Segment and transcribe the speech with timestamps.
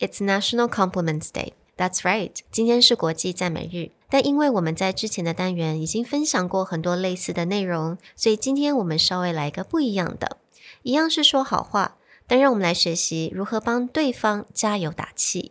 [0.00, 1.54] It's National Compliments Day.
[1.76, 3.90] That's right，今天是国际赞美日。
[4.08, 10.36] 但因为我们在之前的单元已经分享过很多类似的内容，所以今天我们稍微来一个不一样的。
[10.82, 11.96] 一样是说好话，
[12.28, 15.50] 但让我们来学习如何帮对方加油打气。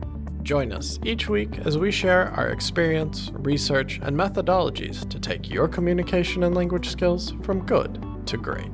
[0.43, 5.67] Join us each week as we share our experience, research, and methodologies to take your
[5.67, 8.71] communication and language skills from good to great.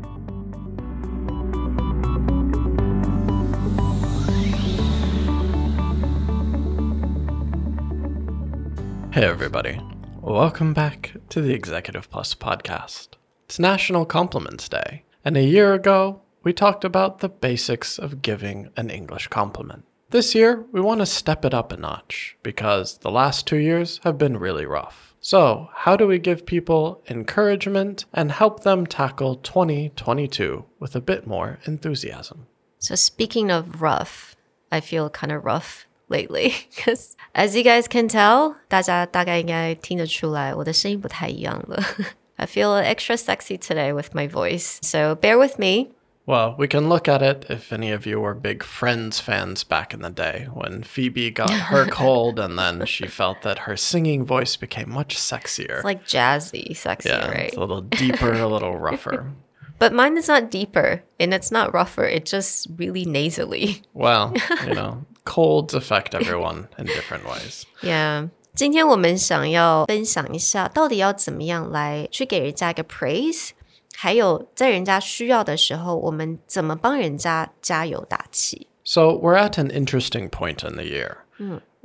[9.14, 9.82] Hey, everybody.
[10.22, 13.10] Welcome back to the Executive Plus podcast.
[13.46, 18.70] It's National Compliments Day, and a year ago, we talked about the basics of giving
[18.78, 19.84] an English compliment.
[20.11, 23.99] This year, we want to step it up a notch because the last two years
[24.05, 25.15] have been really rough.
[25.21, 31.27] So, how do we give people encouragement and help them tackle 2022 with a bit
[31.27, 32.47] more enthusiasm?
[32.79, 34.37] So, speaking of rough,
[34.71, 41.83] I feel kind of rough lately because as you guys can tell, 大家大概应该听得出来，我的声音不太一样了。
[42.37, 45.93] I feel extra sexy today with my voice, so bear with me.
[46.27, 49.93] Well, we can look at it if any of you were big Friends fans back
[49.93, 54.25] in the day when Phoebe got her cold and then she felt that her singing
[54.25, 55.79] voice became much sexier.
[55.79, 57.49] It's like jazzy, sexy, yeah, right?
[57.49, 59.33] It's a little deeper, a little rougher.
[59.81, 62.05] But mine is not deeper and it's not rougher.
[62.05, 63.83] It's just really nasally.
[63.93, 64.33] Well,
[64.65, 67.67] you know, colds affect everyone in different ways.
[67.83, 68.29] Yeah.
[68.55, 73.53] 今天我们想要分享一下，到底要怎么样来去给人家一个 praise，
[73.97, 78.67] 还有在人家需要的时候，我们怎么帮人家加油打气。
[78.85, 81.19] So we're at an interesting point in the year.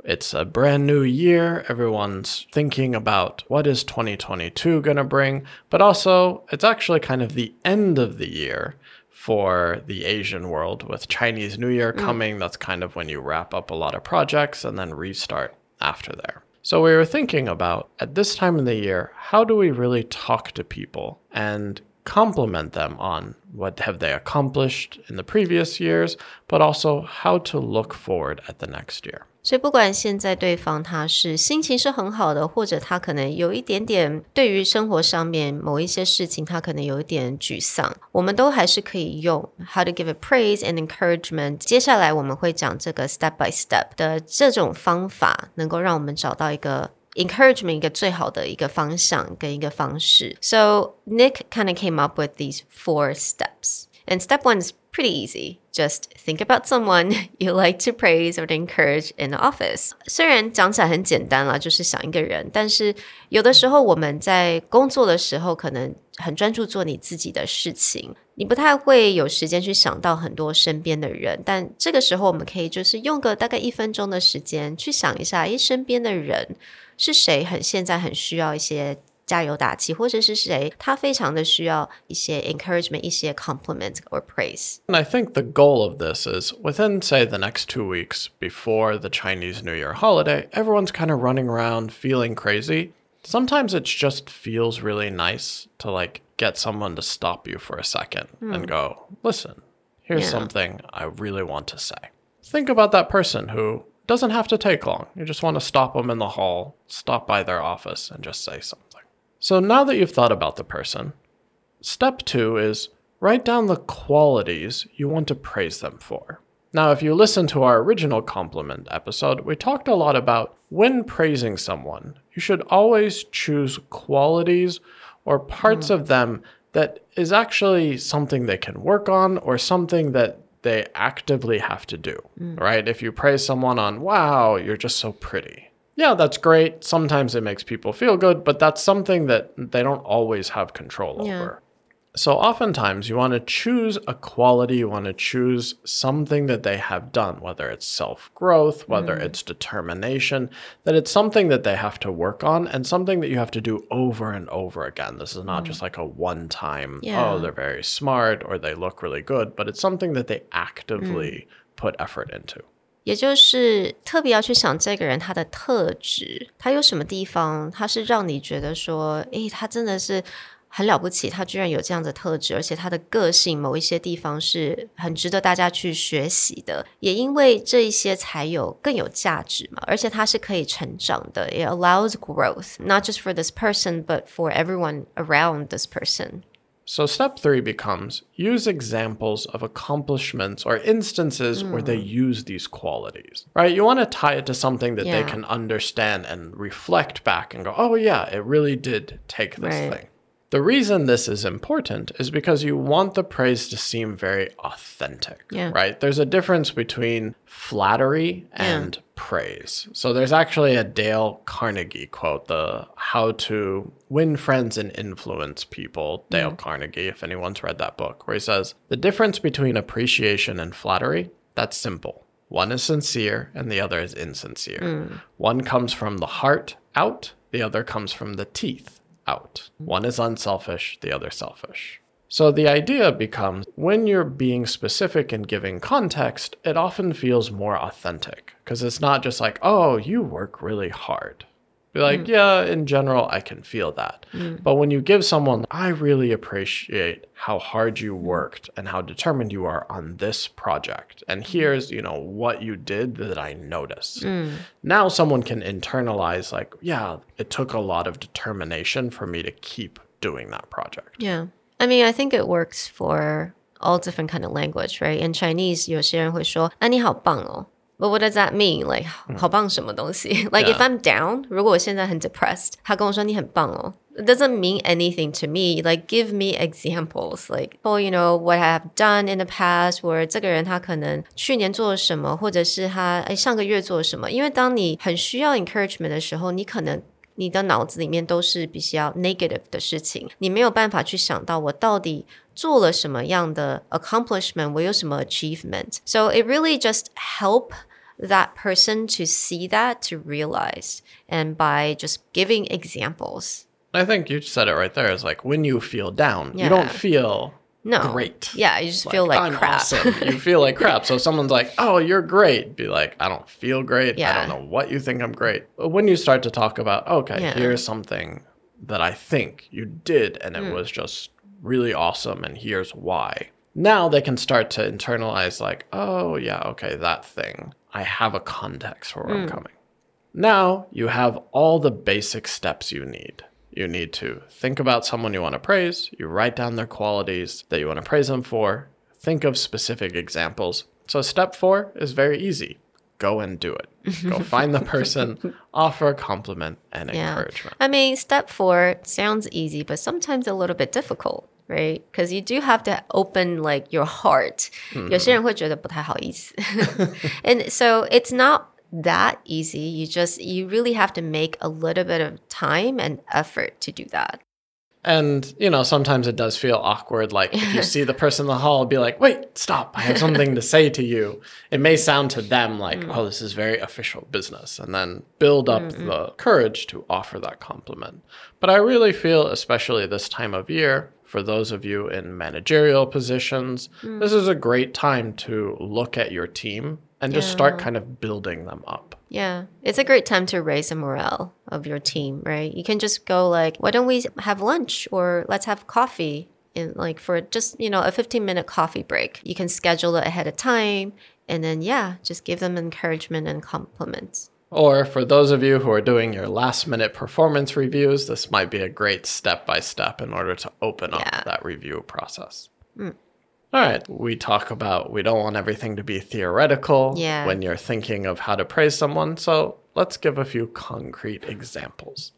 [0.04, 1.64] It's a brand new year.
[1.68, 7.34] Everyone's thinking about what is 2022 going to bring, but also it's actually kind of
[7.34, 8.74] the end of the year
[9.10, 12.38] for the Asian world with Chinese New Year coming.
[12.38, 16.12] That's kind of when you wrap up a lot of projects and then restart after
[16.12, 16.42] there.
[16.62, 20.04] So we were thinking about at this time of the year, how do we really
[20.04, 26.16] talk to people and compliment them on what have they accomplished in the previous years,
[26.48, 29.22] but also how to look forward at the next year.
[29.42, 41.58] 所以不管现在对方他是心情是很好的，或者他可能有一点点对于生活上面某一些事情，他可能有一点沮丧，我们都还是可以用 how to give a praise and encouragement。
[41.58, 50.37] 接下来我们会讲这个 step by step 的这种方法，能够让我们找到一个 encouragement 一个最好的一个方向跟一个方式。
[50.41, 53.85] So Nick kind of came up with these four steps.
[54.05, 55.59] And step one is pretty easy.
[55.71, 59.91] Just think about someone you like to praise or to encourage in the office.
[60.07, 62.93] 虽然讲起来很简单啦，就是想一个人，但是
[63.29, 71.41] 有的时候我们在工作的时候，可能很专注做你自己的事情，你不太会有时间去想到很多身边的人。
[71.43, 76.55] 但这个时候，我们可以就是用个大概一分钟的时间去想一下，诶，身边的人
[76.96, 84.78] 是谁很现在很需要一些加油打气，或者是谁他非常的需要一些 encouragement、一些 compliment or praise。
[84.86, 88.98] And I think the goal of this is within, say, the next two weeks before
[88.98, 92.92] the Chinese New Year holiday, everyone's kind of running around feeling crazy.
[93.22, 97.84] Sometimes it just feels really nice to like get someone to stop you for a
[97.84, 99.60] second and go, listen,
[100.00, 100.30] here's Yeah.
[100.30, 102.12] something I really want to say.
[102.42, 105.07] Think about that person who doesn't have to take long.
[105.15, 108.43] You just want to stop them in the hall, stop by their office, and just
[108.43, 109.01] say something.
[109.39, 111.13] So now that you've thought about the person,
[111.83, 112.87] Step two is
[113.19, 116.39] write down the qualities you want to praise them for.
[116.71, 121.03] Now, if you listen to our original compliment episode, we talked a lot about when
[121.03, 124.79] praising someone, you should always choose qualities
[125.25, 125.95] or parts hmm.
[125.95, 126.41] of them
[126.71, 131.97] that is actually something they can work on or something that they actively have to
[131.97, 132.59] do, mm.
[132.59, 132.87] right?
[132.87, 135.69] If you praise someone on, wow, you're just so pretty.
[135.95, 136.83] Yeah, that's great.
[136.83, 141.21] Sometimes it makes people feel good, but that's something that they don't always have control
[141.27, 141.41] Yeah.
[141.41, 141.62] over.
[142.16, 146.76] So, oftentimes, you want to choose a quality, you want to choose something that they
[146.76, 150.50] have done, whether it's self growth, whether it's determination,
[150.82, 153.60] that it's something that they have to work on and something that you have to
[153.60, 155.18] do over and over again.
[155.18, 157.22] This is not just like a one time, Yeah.
[157.34, 161.46] oh, they're very smart or they look really good, but it's something that they actively
[161.76, 162.64] put effort into.
[163.04, 170.22] 也就是特别要去想这个人他的特质，他有什么地方，他是让你觉得说，诶，他真的是
[170.72, 176.84] 很了不起，他居然有这样的特质，而且他的个性某一些地方是很值得大家去学习的。
[177.00, 186.42] 也因为这一些才有更有价值嘛，而且它是可以成长的，it allows growth not just for this person but for everyone around this person。
[186.90, 193.44] So, step three becomes use examples of accomplishments or instances where they use these qualities,
[193.54, 193.74] right?
[193.74, 195.28] You want to tie it to something that they Yeah.
[195.28, 199.90] can understand and reflect back and go, oh, yeah, it really did take this Right.
[199.90, 200.08] thing.
[200.53, 205.45] The reason this is important is because you want the praise to seem very authentic,
[205.49, 205.71] Yeah.
[205.73, 205.99] right?
[205.99, 209.87] There's a difference between flattery and praise.
[209.93, 216.23] So there's actually a Dale Carnegie quote, the How to Win Friends and Influence People,
[216.29, 220.75] Dale Carnegie, if anyone's read that book, where he says, The difference between appreciation and
[220.75, 222.27] flattery, that's simple.
[222.49, 224.81] One is sincere and the other is insincere.
[224.81, 225.21] Mm.
[225.37, 229.69] One comes from the heart out, the other comes from the teeth out.
[229.77, 232.01] One is unselfish, the other selfish.
[232.27, 237.77] So the idea becomes when you're being specific and giving context, it often feels more
[237.77, 241.45] authentic because it's not just like, oh, you work really hard.
[241.94, 244.26] Be like, yeah, in general, I can feel that.
[244.62, 249.52] But when you give someone, I really appreciate how hard you worked and how determined
[249.52, 251.24] you are on this project.
[251.26, 254.22] And here's, you know, what you did that I noticed.
[254.82, 259.50] Now someone can internalize, like, yeah, it took a lot of determination for me to
[259.50, 261.16] keep doing that project.
[261.18, 261.46] Yeah.
[261.80, 265.18] I mean, I think it works for all different kind of language, right?
[265.18, 267.66] In Chinese, 有些人会说，啊，你好棒哦。
[268.02, 268.86] ”，But what does that mean?
[268.86, 269.06] Like,
[269.36, 270.28] 好棒什么东西?
[270.52, 270.88] Like, if Yeah.
[270.88, 273.94] I'm down, 如果我现在很 depressed, 他跟我说你很棒哦。
[274.16, 275.82] It doesn't mean anything to me.
[275.82, 277.48] Like, give me examples.
[277.48, 284.30] Like, oh, you know, what I have done in the past, or 这个人他可能去年做了什么，或者是他哎上个月做了什么。
[284.30, 287.02] 因为当你很需要 encouragement 的时候，你可能
[287.34, 297.06] 你的脑子里面都是比较 negative 的事情，你没有办法去想到我到底做了什么样的 accomplishment，我有什么 achievement。So it really just
[297.38, 297.70] help
[298.27, 303.67] that person to see that, to realize, and by just giving examples.
[303.93, 305.11] I think you said it right there.
[305.11, 307.53] Is like when you feel down, you don't feel
[307.83, 307.99] No.
[308.11, 308.49] great.
[308.55, 309.81] Yeah, you just feel like I'm crap.
[309.81, 310.13] awesome.
[310.25, 311.05] You feel like crap.
[311.05, 314.19] So someone's like, "Oh, you're great," be like, "I don't feel great.
[314.19, 317.07] I don't know what you think I'm great." But when you start to talk about,
[317.07, 317.53] okay, Yeah.
[317.53, 318.41] here's something
[318.87, 320.67] that I think you did, and Mm.
[320.69, 321.29] it was just
[321.61, 323.49] really awesome, and here's why.
[323.75, 327.73] Now they can start to internalize, like, "Oh, yeah, okay, that thing.
[327.93, 329.51] I have a context for where I'm Mm.
[329.51, 329.73] coming."
[330.33, 333.43] Now you have all the basic steps you need.
[333.71, 337.63] You need to think about someone you want to praise, you write down their qualities
[337.69, 338.87] that you want to praise them for,
[339.19, 340.85] think of specific examples.
[341.07, 342.77] So, step four is very easy
[343.19, 343.87] go and do it.
[344.29, 347.29] Go find the person, offer a compliment and Yeah.
[347.29, 347.77] encouragement.
[347.79, 352.02] I mean, step four sounds easy, but sometimes a little bit difficult, right?
[352.10, 354.70] Because you do have to open like your heart.
[355.10, 356.54] 有些人会觉得不太好意思.
[357.44, 359.80] and so it's not that easy.
[359.80, 363.92] You just, you really have to make a little bit of time and effort to
[363.92, 364.40] do that.
[365.04, 367.32] And, you know, sometimes it does feel awkward.
[367.32, 369.92] Like if you see the person in the hall, be like, wait, stop.
[369.96, 371.40] I have something to say to you.
[371.70, 374.78] It may sound to them like, oh, this is very official business.
[374.78, 378.22] And then build up the courage to offer that compliment.
[378.60, 383.07] But I really feel, especially this time of year, for those of you in managerial
[383.07, 384.19] positions, mm.
[384.19, 388.21] this is a great time to look at your team and just start kind of
[388.21, 389.15] building them up.
[389.29, 392.71] Yeah, it's a great time to raise the morale of your team, right?
[392.71, 396.93] You can just go like, why don't we have lunch or let's have coffee in
[396.95, 399.41] like for just, you know, a 15 minute coffee break.
[399.43, 401.13] You can schedule it ahead of time
[401.49, 404.51] and then yeah, just give them encouragement and compliments.
[404.73, 408.71] Or for those of you who are doing your last minute performance reviews, this might
[408.71, 411.43] be a great step by step in order to open up Yeah.
[411.45, 412.69] that review process.
[412.97, 413.09] Hmm.
[413.71, 417.45] All right, we talk about we don't want everything to be theoretical Yeah.
[417.45, 422.33] when you're thinking of how to praise someone, so let's give a few concrete examples.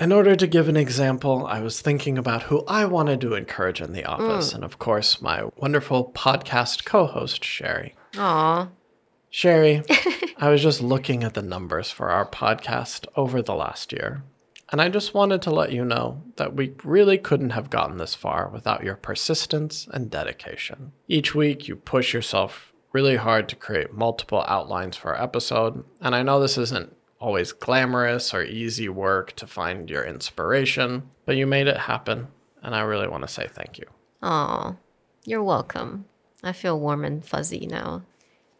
[0.00, 3.80] In order to give an example, I was thinking about who I wanted to encourage
[3.80, 4.10] in the hmm.
[4.12, 7.94] office, and of course, my wonderful podcast co host, Sherry.
[8.16, 8.68] Aw,
[9.30, 9.82] Sherry,
[10.40, 14.22] I was just looking at the numbers for our podcast over the last year.
[14.70, 18.14] And I just wanted to let you know that we really couldn't have gotten this
[18.14, 20.92] far without your persistence and dedication.
[21.08, 26.14] Each week, you push yourself really hard to create multiple outlines for our episode, and
[26.14, 31.48] I know this isn't always glamorous or easy work to find your inspiration, but you
[31.48, 32.28] made it happen,
[32.62, 33.86] and I really want to say thank you.
[34.22, 34.76] Oh,
[35.24, 36.04] you're welcome.
[36.44, 38.02] I feel warm and fuzzy now.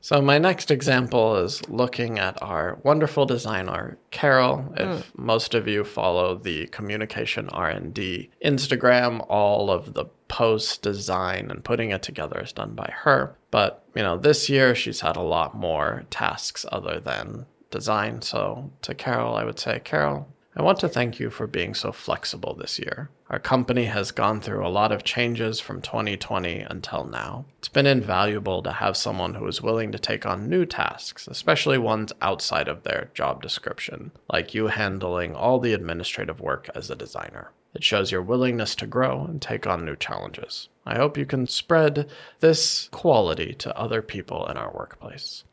[0.00, 4.72] So my next example is looking at our wonderful designer Carol.
[4.76, 5.24] If hmm.
[5.24, 11.90] most of you follow the communication R&D Instagram, all of the post design and putting
[11.90, 13.36] it together is done by her.
[13.50, 18.22] But, you know, this year she's had a lot more tasks other than design.
[18.22, 21.92] So to Carol, I would say, Carol, I want to thank you for being so
[21.92, 23.10] flexible this year.
[23.30, 27.44] Our company has gone through a lot of changes from 2020 until now.
[27.60, 31.78] It's been invaluable to have someone who is willing to take on new tasks, especially
[31.78, 36.96] ones outside of their job description, like you handling all the administrative work as a
[36.96, 37.52] designer.
[37.72, 40.70] It shows your willingness to grow and take on new challenges.
[40.84, 42.10] I hope you can spread
[42.40, 45.44] this quality to other people in our workplace.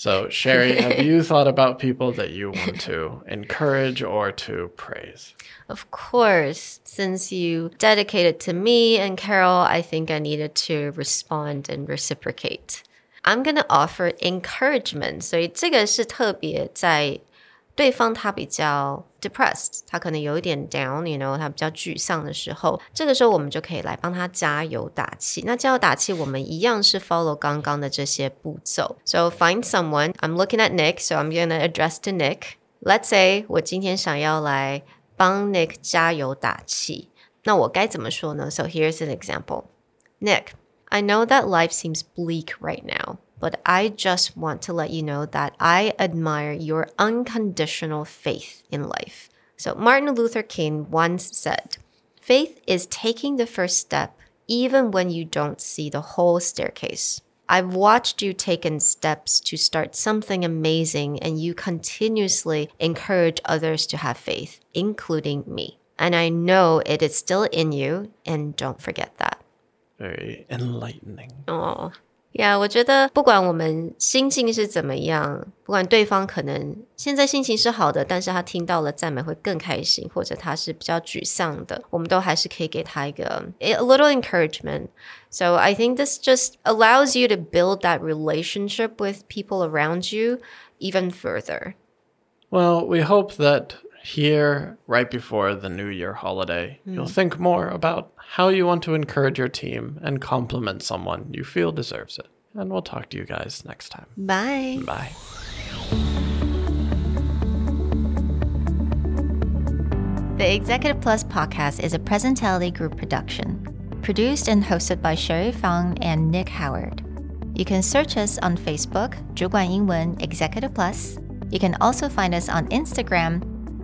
[0.00, 5.32] So, Sherry, have you thought about people that you want to encourage or to praise?
[5.70, 11.70] Of course, since you dedicated to me and Carol, I think I needed to respond
[11.70, 12.82] and reciprocate.
[13.24, 15.22] I'm going to offer encouragement.
[15.22, 17.18] 所以这个是特别在
[17.80, 25.42] 对方他比较 depressed，他可能有一点 down，you know，他比较沮丧的时候，这个时候我们就可以来帮他加油打气。
[25.44, 28.96] 那加油打气，我们一样是 follow 刚刚的这些步骤。
[29.04, 30.14] So find someone.
[30.14, 32.54] I'm looking at Nick, so I'm gonna address to Nick.
[32.80, 34.82] Let's say 我今天想要来
[35.16, 37.10] 帮 Nick 加油打气，
[37.44, 38.50] 那我该怎么说呢？
[38.50, 39.64] So here's an example.
[40.20, 40.46] Nick,
[40.86, 45.03] I know that life seems bleak right now but I just want to let you
[45.03, 49.29] know that I admire your unconditional faith in life.
[49.57, 51.77] So, Martin Luther King once said,
[52.21, 54.17] Faith is taking the first step
[54.47, 57.21] even when you don't see the whole staircase.
[57.49, 63.97] I've watched you taken steps to start something amazing, and you continuously encourage others to
[63.97, 65.79] have faith, including me.
[65.97, 69.41] And I know it is still in you, and don't forget that.
[69.99, 71.31] Very enlightening.
[71.47, 71.91] Oh.
[72.32, 84.88] 呀，我觉得不管我们心境是怎么样，不管对方可能现在心情是好的，但是他听到了赞美会更开心，或者他是比较沮丧的，我们都还是可以给他一个 a little encouragement.
[85.30, 90.40] So I think this just allows you to build that relationship with people around you
[90.78, 91.74] even further.
[92.50, 98.12] Well, we hope that here, right before the New Year holiday, you'll think more about
[98.16, 102.26] how you want to encourage your team and compliment someone you feel deserves it.
[102.54, 104.06] And we'll talk to you guys next time.
[104.16, 104.80] Bye.
[104.84, 105.12] Bye.
[110.36, 115.96] The Executive Plus podcast is a Presentality Group production, produced and hosted by Sherry Fang
[116.02, 117.02] and Nick Howard.
[117.54, 121.18] You can search us on Facebook, 主管英文 Executive Plus.
[121.50, 123.40] You can also find us on Instagram,